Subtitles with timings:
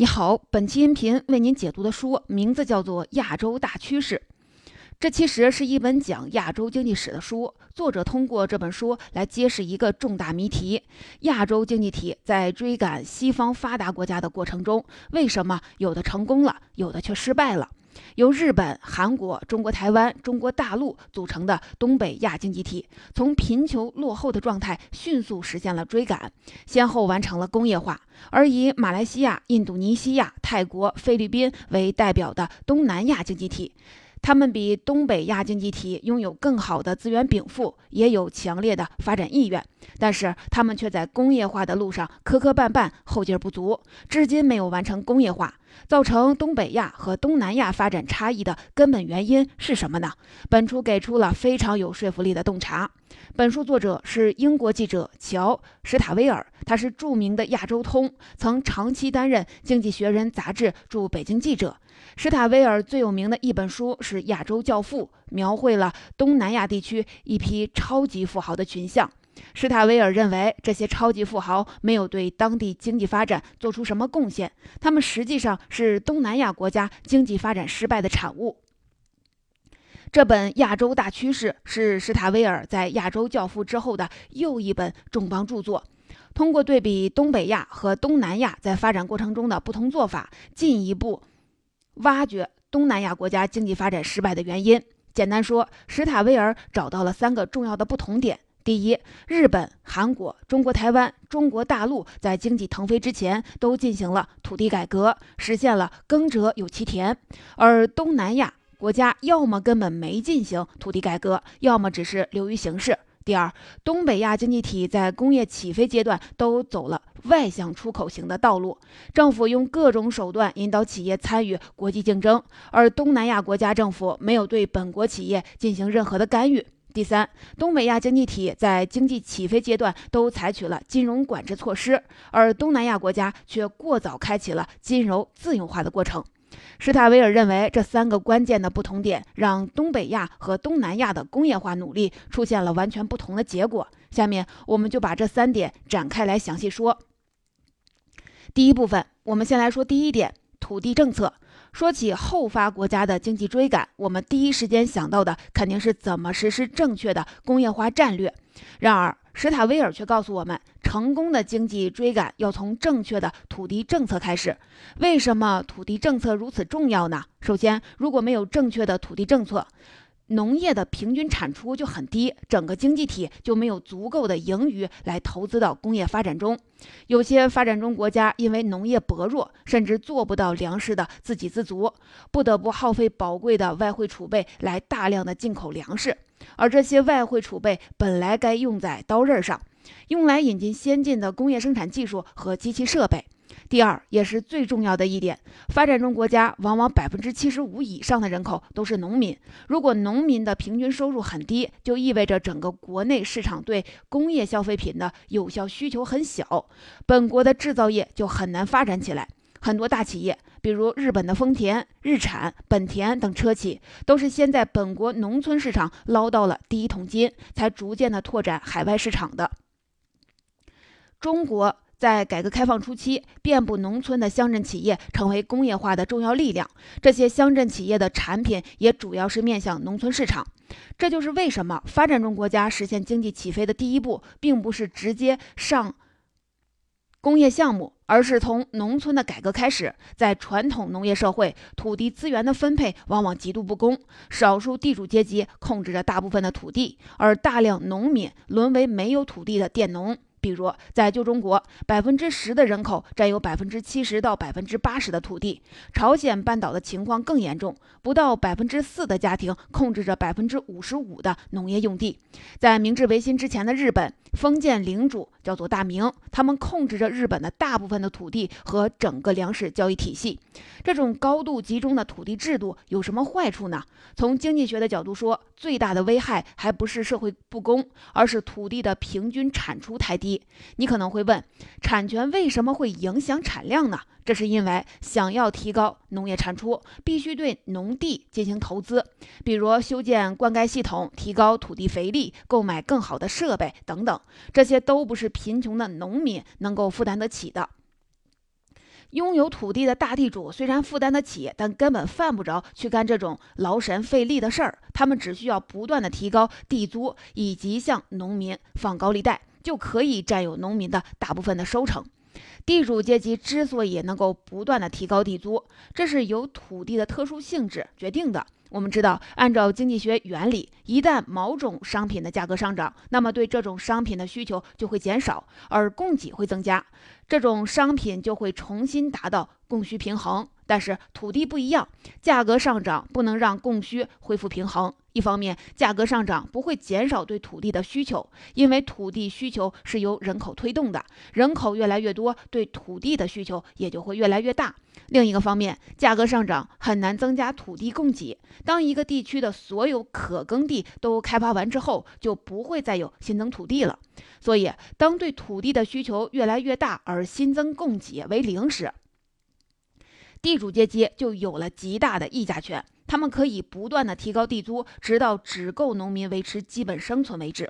[0.00, 4.16] 你好，本期音频为您解读的书名字叫做《亚洲大趋势》，
[4.98, 7.52] 这其实是一本讲亚洲经济史的书。
[7.74, 10.82] 作者通过这本书来揭示一个重大谜题：
[11.20, 17.68] 亚洲经济体在追赶西方发达国家的过程中，为什么有的成功了，有的却失败了？
[18.16, 26.30] 由日本、韩国、中国台湾、中国大陆组成的东北亚经济体，从贫穷落后的状态迅速实现了追赶，
[26.66, 28.00] 先后完成了工业化。
[28.30, 33.72] 而以马来西亚、印度尼西亚、泰国、菲律宾为代表的东南亚经济体。
[34.22, 39.64] 他们比东北亚经济体拥有更好的资源禀赋，也有强烈的发展意愿，
[39.98, 45.54] 但是他们却在工业化的路上磕磕绊绊，后劲不足，至今没有完成工业化。
[45.86, 50.12] 造成东北亚和东南亚发展差异的根本原因是什么呢？
[50.48, 52.90] 本书给出了非常有说服力的洞察。
[53.36, 61.76] 本书作者是英国记者乔·史塔威尔，他是著名的亚洲通，曾长期担任《经济学人》杂志驻北京记者。
[62.22, 69.10] 史塔威尔最有名的一本书是《亚洲教父》，描绘了东南亚地区一批超级富豪的群像。
[69.54, 78.58] 史塔威尔认为，这些超级富豪没有对当地经济发展做出什么贡献，他们实际上是东南亚国家经济发展失败的产物。
[80.12, 85.82] 这本《亚洲大趋势》是史塔威尔在《亚洲教父》之后的又一本重磅著作。
[86.34, 91.22] 通过对比东北亚和东南亚在发展过程中的不同做法，进一步。
[92.02, 94.82] 挖掘东南亚国家经济发展失败的原因。
[95.12, 107.16] 简单说，史塔威尔找到了三个重要的不同点：第一，日本、韩国、中国台湾、中国大陆在经济腾飞之前都进行了土地改革，实现了“耕者有其田”，
[107.56, 112.96] 而东南亚国家要么根本没进行土地改革，要么只是流于形式。
[113.24, 113.52] 第二，
[113.84, 118.78] 东北亚经济体在工业起飞阶段都走了外向出口型的道路，
[119.12, 126.66] 政府用各种手段引导企业参与国际竞争，而东南亚国家政府没有对本国企业进行任何的干预。
[126.92, 132.02] 第三，东北亚经济体在经济起飞阶段都采取了金融管制措施，
[132.32, 136.24] 而东南亚国家却过早开启了金融自由化的过程。
[136.80, 143.86] 施塔维尔认为，这三个关键的不同点让东北亚和东南亚的工业化努力出现了完全不同的结果。
[144.10, 146.98] 下面，我们就把这三点展开来详细说。
[148.52, 151.32] 第一部分，我们先来说第一点：土地政策。
[151.72, 158.34] 说起后发国家的经济追赶，我们第一时间想到的肯定是怎么实施正确的工业化战略。
[158.80, 164.56] 然而，史塔威尔却告诉我们，成功的经济追赶要从正确的土地政策开始。
[164.98, 167.22] 为什么土地政策如此重要呢？
[167.40, 169.64] 首先，如果没有正确的土地政策，
[170.30, 176.58] 农业的平均产出就很低，整个经济体就没有足够的盈余来投资到工业发展中。
[177.08, 181.92] 有些发展中国家因为农业薄弱，甚至做不到粮食的自给自足，
[182.30, 186.16] 不得不耗费宝贵的外汇储备来大量的进口粮食。
[186.56, 189.60] 而这些外汇储备本来该用在刀刃上，
[190.08, 193.26] 用来引进先进的工业生产技术和机器设备。
[193.70, 195.38] 第二，也是最重要的一点，
[195.68, 199.38] 发展中国家往往百分之七十五以上的人口都是农民。
[199.68, 206.66] 如果农民的平均收入很低，就意味着整个国内市场对工业消费品的有效需求很小，
[207.06, 209.28] 本国的制造业就很难发展起来。
[209.60, 219.48] 很多大企业，比如日本的丰田、日产、本田等车企，都是先在本国农村市场捞到了第一桶金，才逐渐的拓展海外市场的。
[221.20, 221.76] 中国。
[222.00, 226.66] 在改革开放初期，遍布农村的乡镇企业成为工业化的重要力量。
[227.02, 230.46] 这些乡镇企业的产品也主要是面向农村市场。
[230.96, 235.94] 这就是为什么发展中国家实现经济起飞的第一步，并不是直接上
[237.20, 239.94] 工业项目，而是从农村的改革开始。
[240.16, 243.98] 在传统农业社会，土地资源的分配往往极度不公，
[244.30, 250.16] 少数地主阶级控制着大部分的土地，而大量农民沦为没有土地的佃农。
[250.40, 255.60] 比如，在旧中国，百分之十的人口占有百分之七十到百分之八十的土地；
[255.92, 262.18] 朝鲜半岛的情况更严重，不到百分之四的家庭控制着百分之五十五的农业用地。
[262.58, 270.38] 在明治维新之前的日本，封建领主叫做大明，他们控制着日本的大部分的土地和整个粮食交易体系。
[270.82, 273.82] 这种高度集中的土地制度有什么坏处呢？
[274.16, 280.29] 从经济学的角度说，最大的危害还不是社会不公，而是土地的平均产出太低。
[280.76, 281.42] 你可能会问，
[281.80, 284.00] 产权为什么会影响产量呢？
[284.22, 289.04] 这是因为想要提高农业产出，必须对农地进行投资，
[289.44, 294.20] 比如修建灌溉系统、提高土地肥力、购买更好的设备等等，
[294.52, 297.70] 这些都不是贫穷的农民能够负担得起的。
[299.10, 304.78] 拥有土地的大地主虽然负担得起，但根本犯不着去干这种劳神费力的事儿。
[304.94, 312.04] 他们只需要不断的提高地租，以及向农民放高利贷，就可以占有农民的大部分的收成。
[312.64, 315.64] 地主阶级之所以能够不断的提高地租，
[315.94, 318.46] 这是由土地的特殊性质决定的。
[318.70, 326.86] 我们知道，按照经济学原理，一旦某种商品的价格上涨，那么对这种商品的需求就会减少，而供给会增加，
[327.26, 330.46] 这种商品就会重新达到供需平衡。
[330.70, 331.88] 但是土地不一样，
[332.22, 334.94] 价格上涨不能让供需恢复平衡。
[335.14, 344.72] 一方面，价格上涨不会减少对土地的需求，因为土地需求是由人口推动的，人口越来越多，对土地的需求也就会越来越大。
[345.08, 348.38] 另一个方面，价格上涨很难增加土地供给。
[348.64, 353.98] 当一个地区的所有可耕地都开发完之后，就不会再有新增土地了。
[354.40, 358.92] 所以，当对土地的需求越来越大，而新增供给为零时，
[360.42, 367.68] 地主阶级就有了极大的议价权，他们可以不断的提高地租，直到只够农民维持基本生存为止。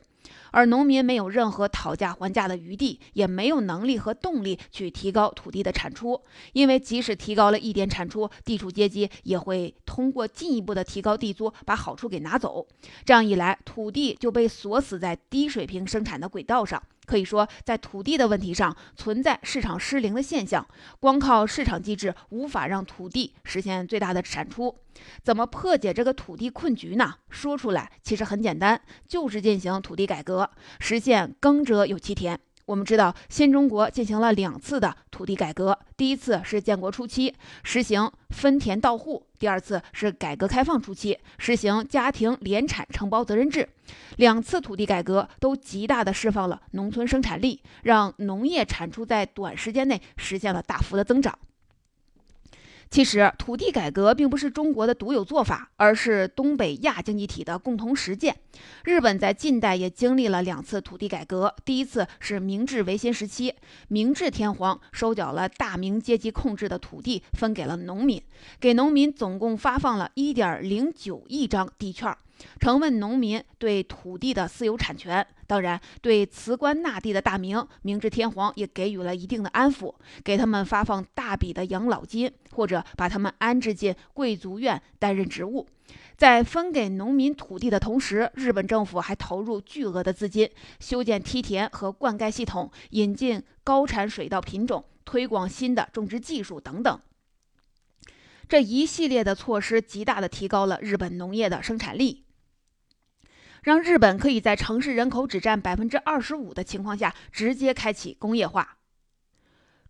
[0.51, 6.21] 而农民没有任何讨价还价的余地，也没有能力和动力去提高土地的产出，
[6.53, 12.67] 因为即使提高了一点产出，地主阶级也会通过进一步的提高地租把好处给拿走。
[13.07, 16.83] 这样一来，土地就被锁死在低水平生产的轨道上。
[17.07, 20.65] 可以说，在土地的问题上存在市场失灵的现象，
[21.01, 24.77] 光靠市场机制无法让土地实现最大的产出。
[25.23, 27.15] 怎么破解这个土地困局呢？
[27.29, 32.39] 说出来其实很简单，就是进行土地改革，实现耕者有其田。
[32.67, 43.69] 我们知道，新中国进行了两次的土地改革，第一次是建国初期实行分田到户，第二次是改革开放初期实行家庭联产承包责任制。
[44.19, 51.37] 两次土地改革都极大的释放了农村生产力，让农业产出在短时间内实现了大幅的增长。
[52.91, 58.37] 其实，土地改革并不是中国的独有做法，而是东北亚经济体的共同实践。
[58.83, 63.55] 日本在近代也经历了两次土地改革，第一次是明治维新时期，
[63.87, 68.21] 明治天皇收缴了大明阶级控制的土地，分给了农民，
[68.59, 72.13] 给农民总共发放了一点零九亿张地券。
[72.59, 79.95] 成问农民对土地的私有产权，当然，对辞官纳地的大明，明治天皇也给予了一定的安抚，
[80.25, 85.67] 给他们发放大笔的养老金，或者把他们安置进贵族院担任职务。
[86.19, 97.01] 在分给农民土地的同时，日本政府还投入巨额的资金，修建梯田和灌溉系统，引进高产水稻品种，推广新的种植技术等等。
[98.47, 102.27] 这一系列的措施，极大的提高了日本农业的生产力。
[103.63, 108.77] 让日本可以在城市人口只占百分之二十五的情况下直接开启工业化，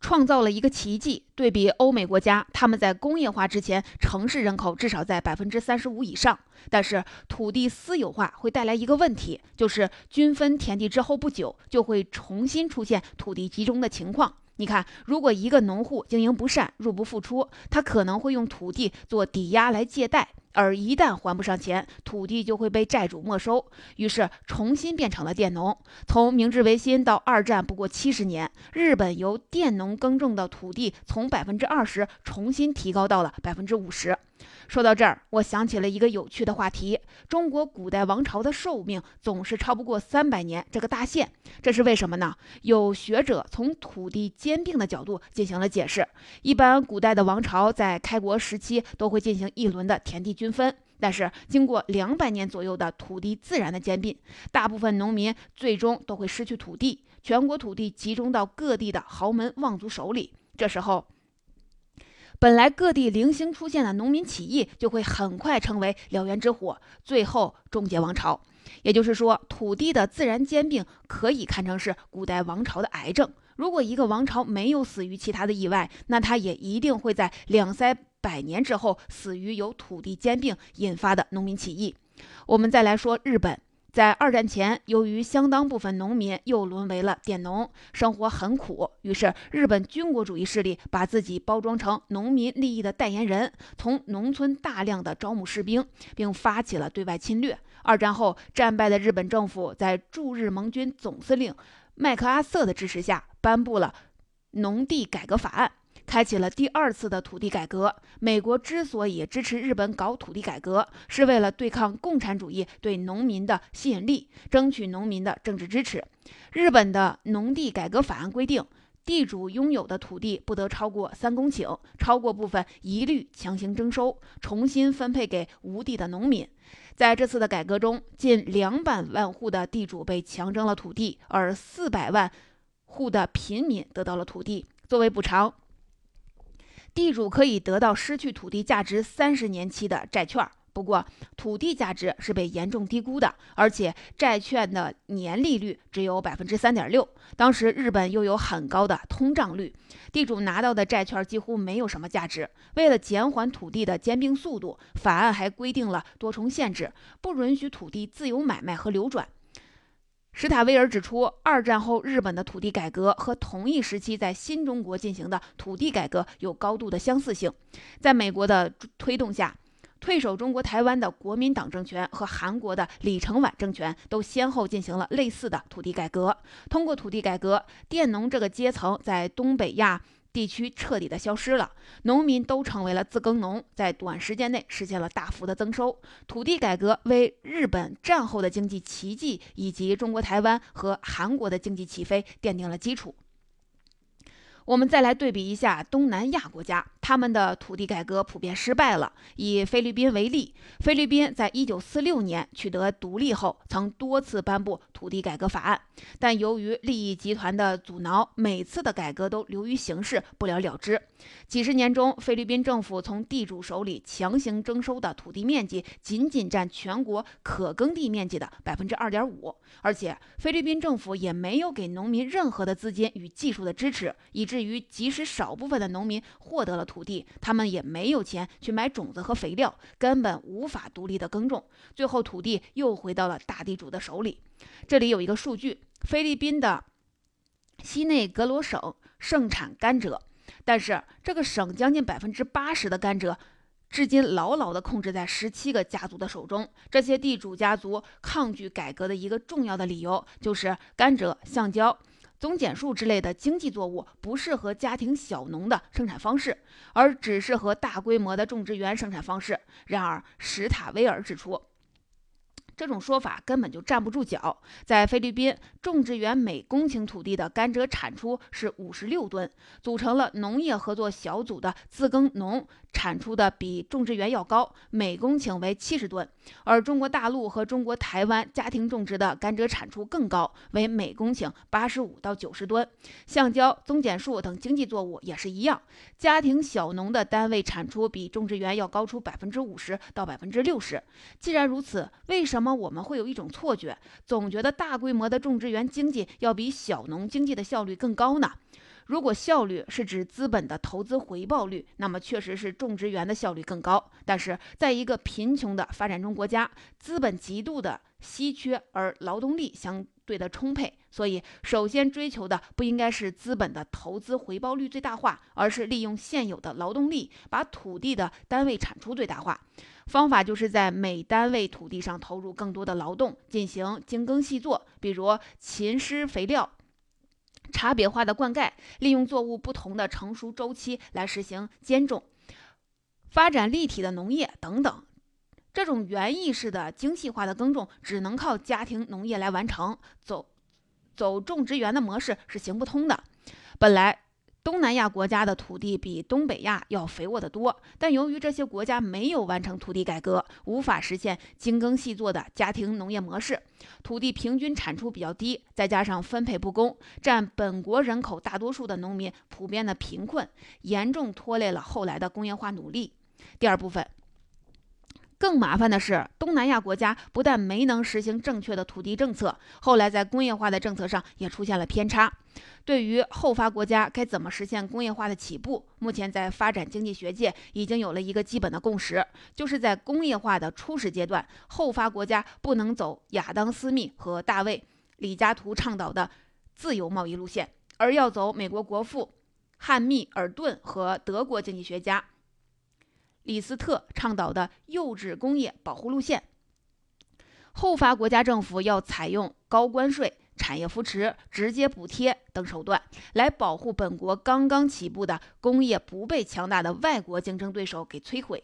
[0.00, 1.22] 创造了一个奇迹。
[1.34, 6.38] 对比欧美国家，他们在工业化之前，城市人口至少在百分之三十五以上。
[6.68, 14.34] 但是土地私有化会带来一个问题，就是均分田地之后不久，就会重新出现土地集中的情况。
[14.56, 20.28] 你看，如果一个农户经营不善，入不敷出，他可能会用土地做抵押来借贷。
[20.52, 23.64] 而一旦还不上钱，土地就会被债主没收，
[23.96, 25.76] 于是重新变成了佃农。
[26.06, 34.16] 从明治维新到二战不过七十年，日本由佃农耕种的土地从百分之二十重新提高到了百分之五十。
[34.68, 41.28] 说到这儿，我想起了一个有趣的话题：中国古代王朝的寿命总是超不过三百年这个大限，
[41.60, 42.34] 这是为什么呢？
[42.62, 46.06] 有学者从土地兼并的角度进行了解释。
[46.42, 54.16] 一般古代的王朝在开国时期都会进行一轮的田地均分，但是经过两百年左右的土地自然的兼并，
[54.50, 60.32] 大部分农民最终都会失去土地，全国土地集中到各地的豪门望族手里。
[60.56, 61.04] 这时候。
[62.38, 68.40] 本来各地零星出现的农民起义，就会很快成为燎原之火，最后终结王朝。
[68.80, 73.30] 也就是说，土地的自然兼并可以看成是古代王朝的癌症。
[73.56, 81.94] 如果一个王朝没有死于其他的意外，那它也一定会在两三百年之后死于由土地兼并引发的农民起义。
[82.46, 83.58] 我们再来说日本。
[83.92, 95.84] 在二战前，由于相当部分农民又沦为了佃农，生活很苦，于是日本军国主义势力把自己包装成农民利益的代言人，从农村大量的招募士兵，
[96.14, 97.58] 并发起了对外侵略。
[97.82, 101.52] 二战后，战败的日本政府在驻日盟军总司令
[101.96, 103.92] 麦克阿瑟的支持下，颁布了
[104.52, 105.72] 农地改革法案。
[106.10, 107.94] 开启了第二次的土地改革。
[108.18, 116.04] 美国之所以支持日本搞土地改革，是为了对抗共产主义对农民的吸引力，争取农民的政治支持。
[116.50, 118.66] 日本的农地改革法案规定，
[119.04, 126.44] 地主拥有的土地不得超过三公顷，超过部分一律强行征收，重新分配给无地的农民。
[126.96, 132.28] 在这次的改革中，近两百万户的地主被强征了土地，而四百万
[132.86, 135.54] 户的平民得到了土地作为补偿。
[136.94, 140.46] 地主可以得到失去土地价值三十年期的债券。
[140.72, 141.04] 不过，
[141.36, 147.06] 土地价值是被严重低估的，而且债券的年利率只有百分之三点六。
[147.36, 149.74] 当时日本又有很高的通胀率，
[150.12, 152.48] 地主拿到的债券几乎没有什么价值。
[152.76, 159.26] 为了减缓土地的兼并速度，法案还规定了多重限制，不允许土地自由买卖和流转。
[160.32, 167.52] 史塔威尔指出，二战后日本的土地改革和同一时期在新中国进行的土地改革有高度的相似性。
[168.00, 169.54] 在美国的推动下，
[169.98, 176.34] 退守中国台湾的国民党政权和韩国的李承晚政权都先后进行了类似的土地改革。
[176.70, 180.00] 通过土地改革，佃农这个阶层在东北亚。
[180.32, 181.72] 地区彻底的消失了，
[182.02, 186.00] 农民都成为了自耕农，在短时间内实现了大幅的增收。
[186.26, 193.14] 土地改革为日本战后的经济奇迹以及中国台湾和韩国的经济起飞奠定了基础。
[194.64, 199.12] 我们再来对比一下东南亚国家，他们的土地改革普遍失败了。
[199.36, 205.80] 以菲律宾为例，菲律宾在一九四六年取得独立后，曾多次颁布土地改革法案，
[206.18, 211.00] 但由于利益集团的阻挠，每次的改革都流于形式，不了了之。
[211.46, 231.64] 几十年中，菲律宾政府从地主手里强行征收的土地面积，仅仅占全国可耕地面积的百分之二点五，而且菲律宾政府也没有给农民任何的资金与技术的支持，以至于即使少部分的农民获得了土地，他们也没有钱去买种子和肥料，根本无法独立的耕种。
[231.94, 234.40] 最后，土地又回到了大地主的手里。
[234.88, 236.82] 这里有一个数据：菲律宾的
[237.84, 240.18] 西内格罗省盛产甘蔗，
[240.64, 243.36] 但是这个省将近百分之八十的甘蔗，
[243.88, 246.68] 至今牢牢地控制在十七个家族的手中。
[246.90, 251.96] 这些地主家族抗拒改革的一个重要的理由，就是甘蔗、橡胶。
[252.40, 256.56] 棕榈树之类的经济作物不适合家庭小农的生产方式，
[256.94, 259.60] 而只适合大规模的种植园生产方式。
[259.86, 261.60] 然而，史塔威尔指出。
[262.80, 264.56] 这种说法根本就站不住脚。
[264.86, 269.50] 在菲律宾，种植园每公顷土地的甘蔗产出是五十六吨，
[269.82, 276.26] 组成了农业合作小组的自耕农产出的比种植园要高，每公顷为七十吨。
[276.64, 282.88] 而中国大陆和中国台湾家庭种植的甘蔗产出更高，为每公顷八十五到九十吨。
[283.26, 285.82] 橡胶、棕榈树等经济作物也是一样，
[286.16, 291.02] 家庭小农的单位产出比种植园要高出百分之五十到百分之六十。
[291.38, 292.69] 既然如此，为什么？
[292.74, 298.52] 我们会有一种错觉，总觉得大规模的种植园经济要比小农经济的效率更高呢。
[299.06, 304.10] 如果效率是指资本的投资回报率，那么确实是种植园的效率更高。
[304.24, 319.60] 但是，在一个贫穷的发展中国家，资本极度的稀缺，而劳动力相对的充沛，所以首先追求的不应该是资本的投资回报率最大化，而是利用现有的劳动力，把土地的单位产出最大化。
[320.06, 326.68] 方法就是在每单位土地上投入更多的劳动，进行精耕细作，比如勤施肥料、
[327.72, 332.24] 差别化的灌溉，利用作物不同的成熟周期来实行间种，
[333.28, 335.04] 发展立体的农业等等。
[335.72, 340.44] 这种园艺式的精细化的耕种，只能靠家庭农业来完成，走
[341.20, 343.22] 走种植园的模式是行不通的。
[343.78, 344.18] 本来。
[344.62, 353.58] 东南亚国家的土地比东北亚要肥沃得多，但由于这些国家没有完成土地改革，无法实现精耕细作的家庭农业模式，
[354.02, 360.46] 土地平均产出比较低，再加上分配不公，占本国人口大多数的农民普遍的贫困，
[360.82, 363.14] 严重拖累了后来的工业化努力。
[363.58, 364.06] 第二部分。
[365.40, 372.30] 更麻烦的是，东南亚国家不但没能实行正确的土地政策，后来在工业化的政策上也出现了偏差。
[372.84, 384.76] 对于后发国家该怎么实现工业化的起步，目前在发展经济学界已经有了一个基本的共识，就是在工业化的初始阶段，后发国家不能走亚当·斯密和大卫·
[385.16, 386.30] 李嘉图倡导的
[386.74, 387.66] 自由贸易路线，
[387.96, 389.32] 而要走美国国父
[389.78, 392.22] 汉密尔顿和德国经济学家。
[393.50, 396.40] 李斯特倡导的幼稚工业保护路线，
[397.72, 403.02] 后发国家政府要采用高关税、产业扶持、直接补贴等手段，
[403.32, 408.62] 来保护本国刚刚起步的工业不被强大的外国竞争对手给摧毁。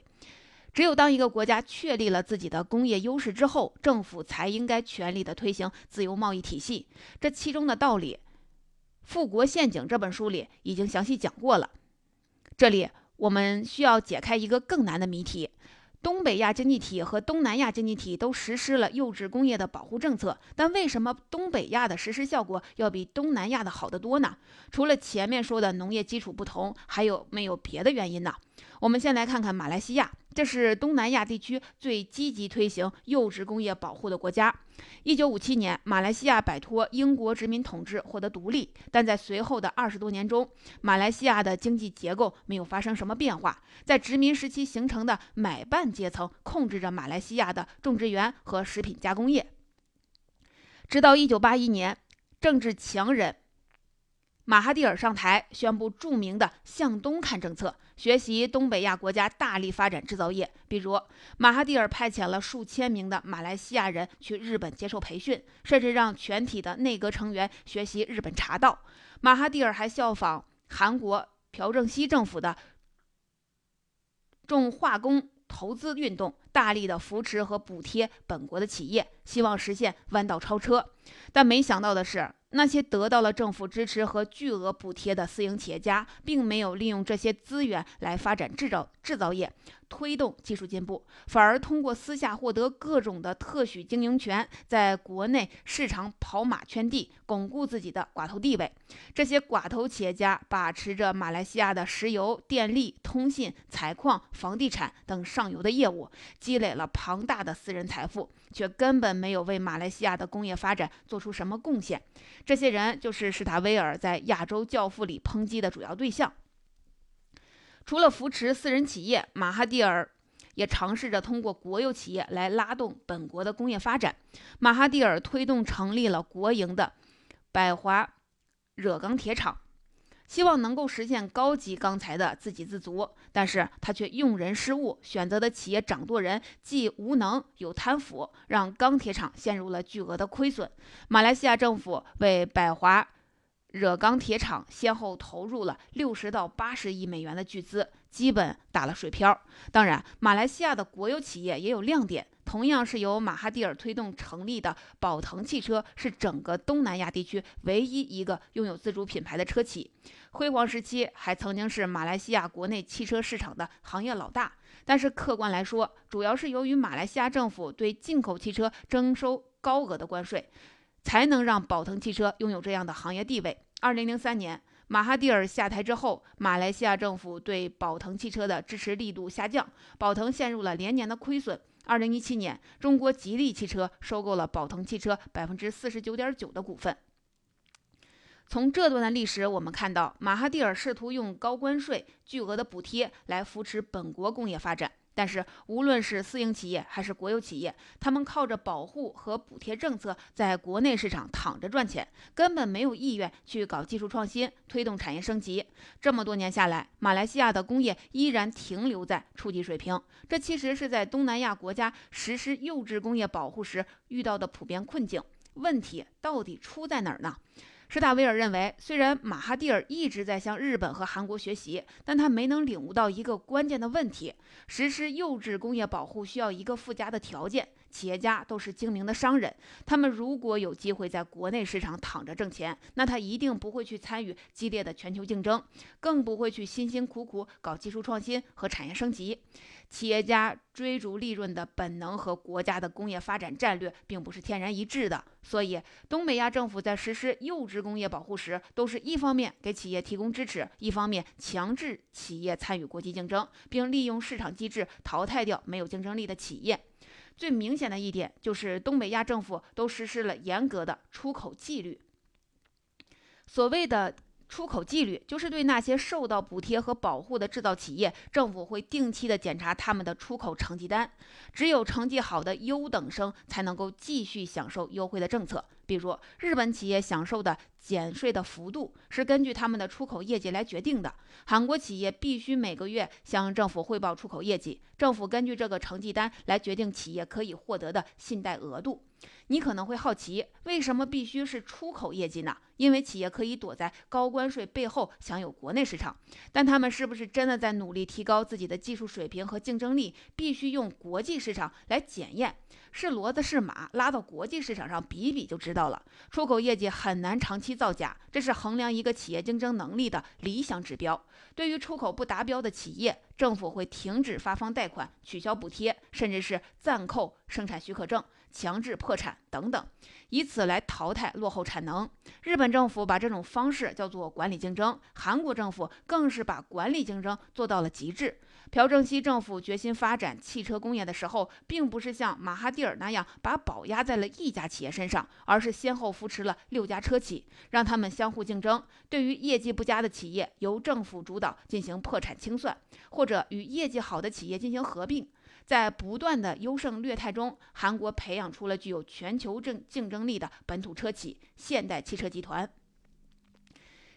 [0.72, 6.86] 只有当一个国家确立了自己的工业优势之后，政府才应该全力的推行自由贸易体系。
[7.20, 8.20] 这其中的道理。
[9.02, 11.70] 富国陷阱》这本书里已经详细讲过了。
[12.56, 15.50] 这里我们需要解开一个更难的谜题。
[16.02, 24.36] 东北亚经济体和东南亚经济体都实施了幼稚工业的保护政策，但为什么东北亚的实施效果要比东南亚的好得多呢？
[24.70, 28.32] 除了前面说的农业基础不同，还有没有别的原因呢？
[28.80, 30.12] 我们先来看看马来西亚。
[30.36, 34.54] 这是东南亚地区最积极推行幼稚工业保护的国家。
[35.04, 38.70] 一九五七年，马来西亚摆脱英国殖民统治，获得独立。
[38.90, 40.46] 但在随后的二十多年中，
[40.82, 43.62] 马来西亚的经济结构没有发生什么变化。
[43.82, 49.46] 在殖民时期形成的买办阶层控制着马来西亚的种植园和食品加工业。
[50.86, 51.96] 直到一九八一年，
[52.38, 53.34] 政治强人
[54.48, 57.74] 马哈蒂尔上台，宣布著名的“向东看”政策。
[57.96, 61.00] 学习东北亚国家大力发展制造业，比如
[61.38, 68.78] 马哈蒂尔派遣了数千名的马来西亚人去日本接受培训，甚至让全体的内阁成员学习日本茶道。
[69.20, 72.56] 马哈蒂尔还效仿韩国朴正熙政府的
[74.46, 80.92] 重化工投资运动，大力的扶持和补贴本国的企业，希望实现弯道超车。
[81.32, 82.30] 但没想到的是。
[82.50, 89.52] 那些得到了政府支持和巨额补贴的私营企业家，并没有利用这些资源来发展制造制造业。
[89.88, 98.70] 推动技术进步，反而通过私下获得各种的特许经营权，在国内市场跑马圈地，巩固自己的寡头地位。
[99.14, 112.00] 这些寡头企业家把持着马来西亚的石油、电力、通信、采矿、房地产等上游的业务，积累了庞大的私人财富，却根本没有为马来西亚的工业发展做出什么贡献。
[112.44, 116.32] 这些人就是施塔威尔在《亚洲教父》里抨击的主要对象。
[117.86, 120.10] 除了扶持私人企业，马哈蒂尔
[120.56, 124.16] 也尝试着通过国有企业来拉动本国的工业发展。
[124.58, 126.92] 马哈蒂尔推动成立了国营的
[127.52, 128.14] 百华
[128.74, 129.56] 惹钢铁厂，
[130.26, 133.08] 希望能够实现高级钢材的自给自足。
[133.30, 140.68] 但是他却用人失误，选择的企业掌舵人既无能又贪腐，让钢铁厂陷入了巨额的亏损。
[141.06, 143.06] 马来西亚政府为百华。
[143.78, 149.38] 惹钢铁厂先后投入了六十到八十亿美元的巨资，基本打了水漂。
[149.70, 159.90] 当然，马来西亚的国有企业也有亮点，同样是由马哈蒂尔推动成立的宝腾汽车，是整个东南亚地区唯一一个拥有自主品牌的车企。
[160.32, 164.52] 辉煌时期还曾经是马来西亚国内汽车市场的行业老大。
[164.84, 170.48] 但是客观来说，主要是由于马来西亚政府对进口汽车征收高额的关税，
[171.02, 173.58] 才能让宝腾汽车拥有这样的行业地位。
[173.80, 181.60] 二零零三年，马哈蒂尔下台之后，马来西亚政府对宝腾汽车的支持力度下降，宝腾陷入了连年的亏损。
[181.84, 186.96] 二零一七年，中国吉利汽车收购了宝腾汽车百分之四十九点九的股份。
[188.48, 194.90] 从这段的历史，我们看到马哈蒂尔试图用高关税、巨额的补贴来扶持本国工业发展。
[195.16, 205.64] 但是，无论是私营企业还是国有企业，他们靠着保护和补贴政策在国内市场躺着赚钱，根本没有意愿去搞技术创新、推动产业升级。
[206.02, 209.98] 这么多年下来，马来西亚的工业依然停留在初级水平。
[210.28, 215.22] 这其实是在东南亚国家实施幼稚工业保护时遇到的普遍困境。
[215.54, 217.34] 问题到底出在哪儿呢？
[217.88, 224.34] 施塔维尔认为，虽然马哈蒂尔一直在向日本和韩国学习，但他没能领悟到一个关键的问题：
[224.66, 227.66] 实施幼稚工业保护需要一个附加的条件。
[227.88, 229.54] 企业家都是精明的商人，
[229.86, 235.62] 他们如果有机会在国内市场躺着挣钱，那他一定不会去参与激烈的全球竞争，
[235.98, 239.40] 更不会去辛辛苦苦搞技术创新和产业升级。
[239.88, 256.78] 企业家追逐利润的本能和国家的工业发展战略并不是天然一致的，所以东北亚政府在实施幼稚工业保护时，都是一方面给企业提供支持，一方面强制企业参与国际竞争，并利用市场机制淘汰掉没有竞争力的企业。
[257.36, 262.00] 最明显的一点就是，东北亚政府都实施了严格的出口纪律。
[263.46, 264.12] 所谓的
[264.48, 271.10] 出口纪律，就是对那些受到补贴和保护的制造企业，政府会定期的检查他们的出口成绩单。
[271.52, 275.64] 只有成绩好的优等生才能够继续享受优惠的政策。
[275.84, 281.14] 比如，日本企业享受的减税的幅度是根据他们的出口业绩来决定的。
[281.44, 289.05] 韩国企业必须每个月向政府汇报出口业绩，政府根据这个成绩单来决定企业可以获得的信贷额度。
[289.48, 292.56] 你可能会好奇，为什么必须是出口业绩呢？
[292.78, 296.14] 因为企业可以躲在高关税背后享有国内市场，
[296.52, 300.14] 但他们是不是真的在努力提高自己的技术水平和竞争力？
[300.34, 302.56] 必须用国际市场来检验，
[302.92, 305.88] 是骡子是马，拉到国际市场上比比就知道。
[305.88, 311.24] 了，出口业绩很难长期造假，这是衡量一个企业竞争能力的理想指标。
[311.54, 319.86] 对于出口不达标的企业，政府会停止发放贷款、取消补贴，甚至是暂扣生产许可证、强制破产等等，
[320.30, 322.08] 以此来淘汰落后产能。
[322.42, 328.38] 日本政府把这种方式叫做管理竞争，韩国政府更是把管理竞争做到了极致。
[328.68, 338.82] 朴正熙政府决心发展汽车工业的时候，并不是像马哈蒂尔那样把宝压在了一家企业身上，而是先后扶持了六家车企，让他们相互竞争。
[339.08, 342.76] 对于业绩不佳的企业，由政府主导进行破产清算，
[343.10, 345.28] 或者与业绩好的企业进行合并。
[345.66, 352.70] 在不断的优胜劣汰中，韩国培养出了具有全球竞竞争力的本土车企——现代汽车集团。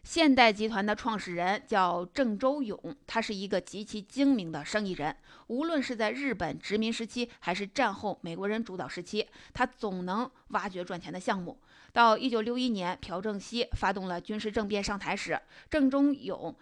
[0.04, 5.16] 现代集团的创始人叫郑周永，他是一个极其精明的生意人。
[5.48, 11.60] 无论是在日本殖民时期，还是战后美国人主导时期，他总能挖掘赚钱的项目。
[11.92, 16.56] 到一九六一年，朴正熙发动了军事政变上台时，郑周永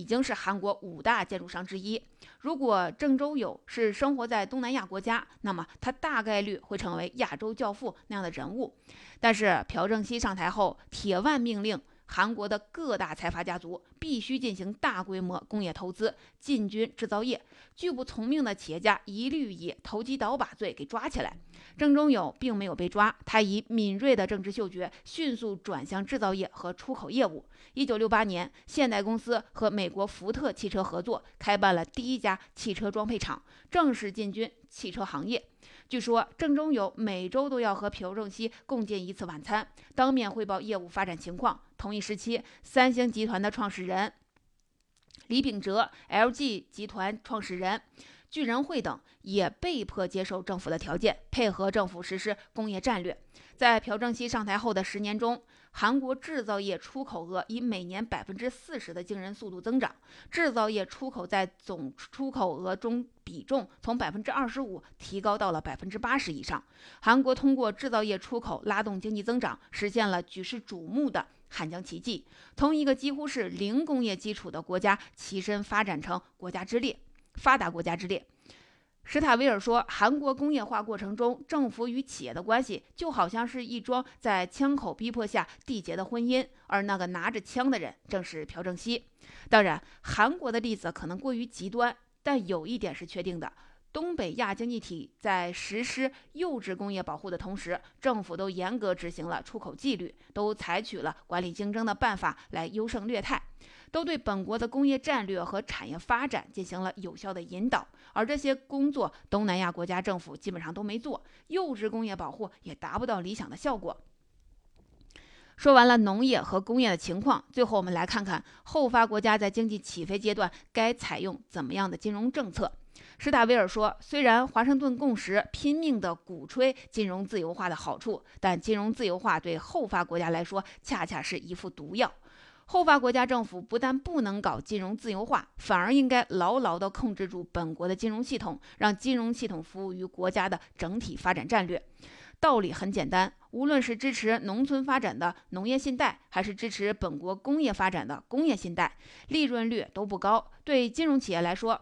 [0.00, 2.02] 已经是韩国五大建筑商之一。
[2.40, 8.74] 如果郑州有是生活在东南亚国家，那么他大概率会成为亚洲教父那样的人物。
[9.20, 11.80] 但是朴正熙上台后，铁腕命令。
[12.06, 17.40] 韩国的各大财阀家族必须进行大规模工业投资，进军制造业。
[17.74, 21.34] 拒不从命的企业家一律以投机倒把罪给抓起来。
[21.78, 27.46] 郑中友并没有被抓，他以敏锐的政治嗅觉，迅速转向制造业和出口业务。
[27.72, 35.42] 一九六八年，现代公司和美国福特汽车合作，开办了第一家汽车装配厂，正式进军汽车行业。
[35.88, 41.58] 据说郑中友每周都要和朴正熙共进一次晚餐，当面汇报业务发展情况。
[41.82, 44.12] 同一时期，三星集团的创始人
[45.26, 47.82] 李秉哲、LG 集团创始人
[48.30, 53.20] 巨人会等也被迫接受政府的条件，配合政府实施工业战略。
[53.56, 55.42] 在朴正熙上台后的十年中，
[55.72, 59.92] 韩国制造业出口额以每年百分之四十的惊人速度增长，
[60.30, 66.62] 制造业出口在总出口额中比重从百分之二十五提高到了百分之八十以上。
[67.00, 72.24] 韩国通过制造业出口拉动经济增长，实现了举世瞩目的汉江奇迹，
[72.56, 76.98] 从一个几乎是零工业基础的国家起身发展成国家之列、
[77.34, 78.26] 发达国家之列。
[79.04, 89.04] 史塔维尔说，韩国工业化过程中，政府与企业的关系就好像是一桩在枪口逼迫下缔结的婚姻，而那个拿着枪的人正是朴正熙。
[89.50, 93.52] 当然，韩国的例子可能过于极端，但有一点是确定的。
[93.92, 103.40] 东北亚经济体在实施幼稚工业保护的同时，政府都严格执行了出口纪律，都采取了管理竞争的办法来优胜劣汰，
[103.90, 107.86] 都对本国的工业战略和产业发展进行了有效的引导。
[108.14, 113.94] 而这些工作，东南亚国家政府基本上都没做，幼稚工业保护也达不到理想的效果。
[115.54, 122.72] 说完了农业和工业的情况，最后我们来看看后发国家在经济起飞阶段该采用怎么样的金融政策。
[123.24, 132.12] 施塔维尔说：“虽然华盛顿共识拼命地鼓吹金融自由化的好处，但金融自由化对后发国家来说恰恰是一副毒药。
[132.64, 141.80] 后发国家政府不但不能搞金融自由化，反而应该牢牢地控制住本国的金融系统，让金融系统服务于国家的整体发展战略。
[142.40, 148.96] 道理很简单，无论是支持农村发展的农业信贷，还是支持本国工业发展的工业信贷，
[149.28, 150.44] 利润率都不高。
[150.64, 151.80] 对金融企业来说，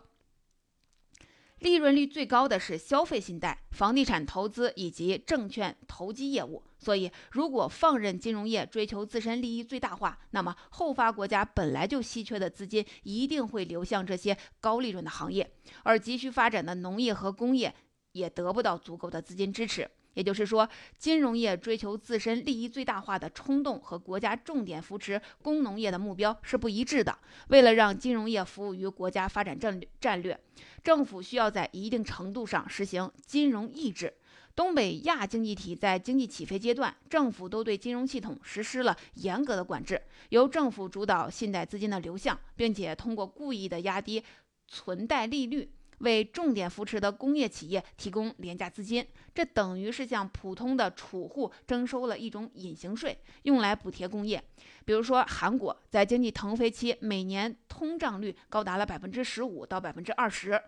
[1.61, 6.63] 利润率最高的是消费信贷、房地产投资以及证券投机业务。
[6.79, 17.75] 所以，如果放任金融业追求自身利益最大化，那么后发国家本来就稀缺的资金一定会流向这些高利润的行业，而急需发展的农业和工业
[18.13, 19.91] 也得不到足够的资金支持。
[20.21, 27.19] 也就是说，金融业追求自身利益最大化的冲动和国家重点扶持工农业的目标是不一致的。
[27.49, 30.39] 为了让金融业服务于国家发展战略战略，
[30.85, 34.13] 政府需要在一定程度上实行金融抑制。
[34.55, 44.23] 东北亚经济体在经济起飞阶段，政府都对金融系统实施了严格的管制，由政府主导信贷资金的流向，并且通过故意的压低
[44.69, 45.71] 存贷利率。
[46.01, 54.43] 为重点扶持的工业企业提供廉价资金，这等于是向普通的储户征收了一种隐形税，用来补贴工业。
[54.85, 60.61] 比如说，韩国在经济腾飞期，每年通胀率高达了百分之十五到百分之二十，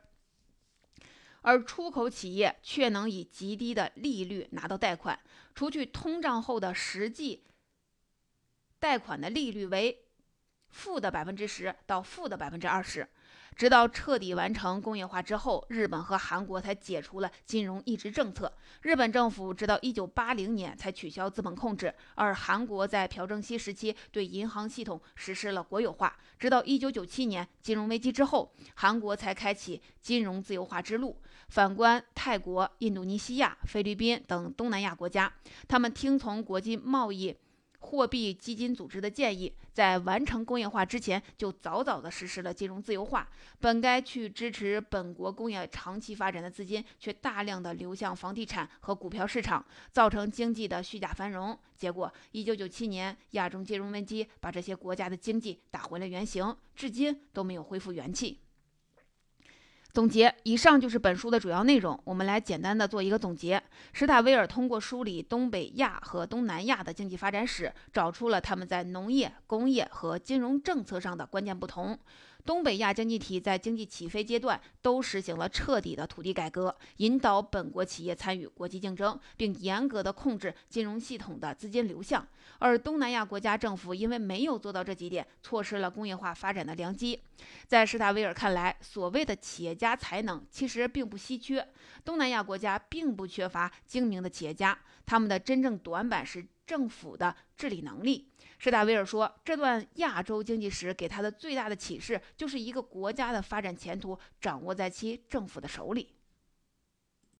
[1.40, 5.18] 而出口企业却能以极低的利率拿到贷款，
[5.54, 7.44] 除去通胀后的实际
[8.78, 10.01] 贷款的利率为
[10.72, 13.06] 负的百分之十到负的百分之二十。
[13.54, 18.50] 直到彻底完成工业化之后，日本和韩国才解除了金融抑制政策。
[18.80, 26.16] 日本政府直到一九八零年才取消资本控制，而韩国在朴正熙时期对银行系统实施了国有化。
[26.38, 31.20] 直到一九九七年金融危机之后，韩国才开启金融自由化之路。
[31.48, 35.30] 反观泰国、印度尼西亚、菲律宾等东南亚国家，
[35.68, 37.36] 他们听从国际贸易。
[37.82, 43.28] 货币基金组织的建议，在完成工业化之前就早早地实施了金融自由化。
[43.60, 51.58] 本该去支持本国工业长期发展的资金，却大量的流向房地产和股票市场，造成经济的虚假繁荣。
[51.76, 58.38] 结果，一九九七年亚洲金融危机把这些国家的经济打回了原形，至今都没有恢复元气。
[59.92, 62.00] 总结，以上就是本书的主要内容。
[62.04, 63.62] 我们来简单的做一个总结。
[63.92, 71.98] 史塔威尔通过梳理东北亚和东南亚的经济发展史，找出了他们在农业、工业和金融政策上的关键不同。
[72.44, 82.26] 东北亚经济体在经济起飞阶段都实行了彻底的土地改革，引导本国企业参与国际竞争，并严格的控制金融系统的资金流向。
[82.58, 87.20] 而东南亚国家政府因为没有做到这几点，错失了工业化发展的良机。
[87.66, 91.66] 在施塔维尔看来，所谓的企业家才能其实并不稀缺，
[92.04, 94.76] 东南亚国家并不缺乏精明的企业家，
[95.06, 96.46] 他们的真正短板是。
[96.64, 98.30] 政府的治理能力，
[98.62, 106.14] 施达威尔说，这段亚洲经济史给他的最大的启示，就是一个国家的发展前途掌握在其政府的手里。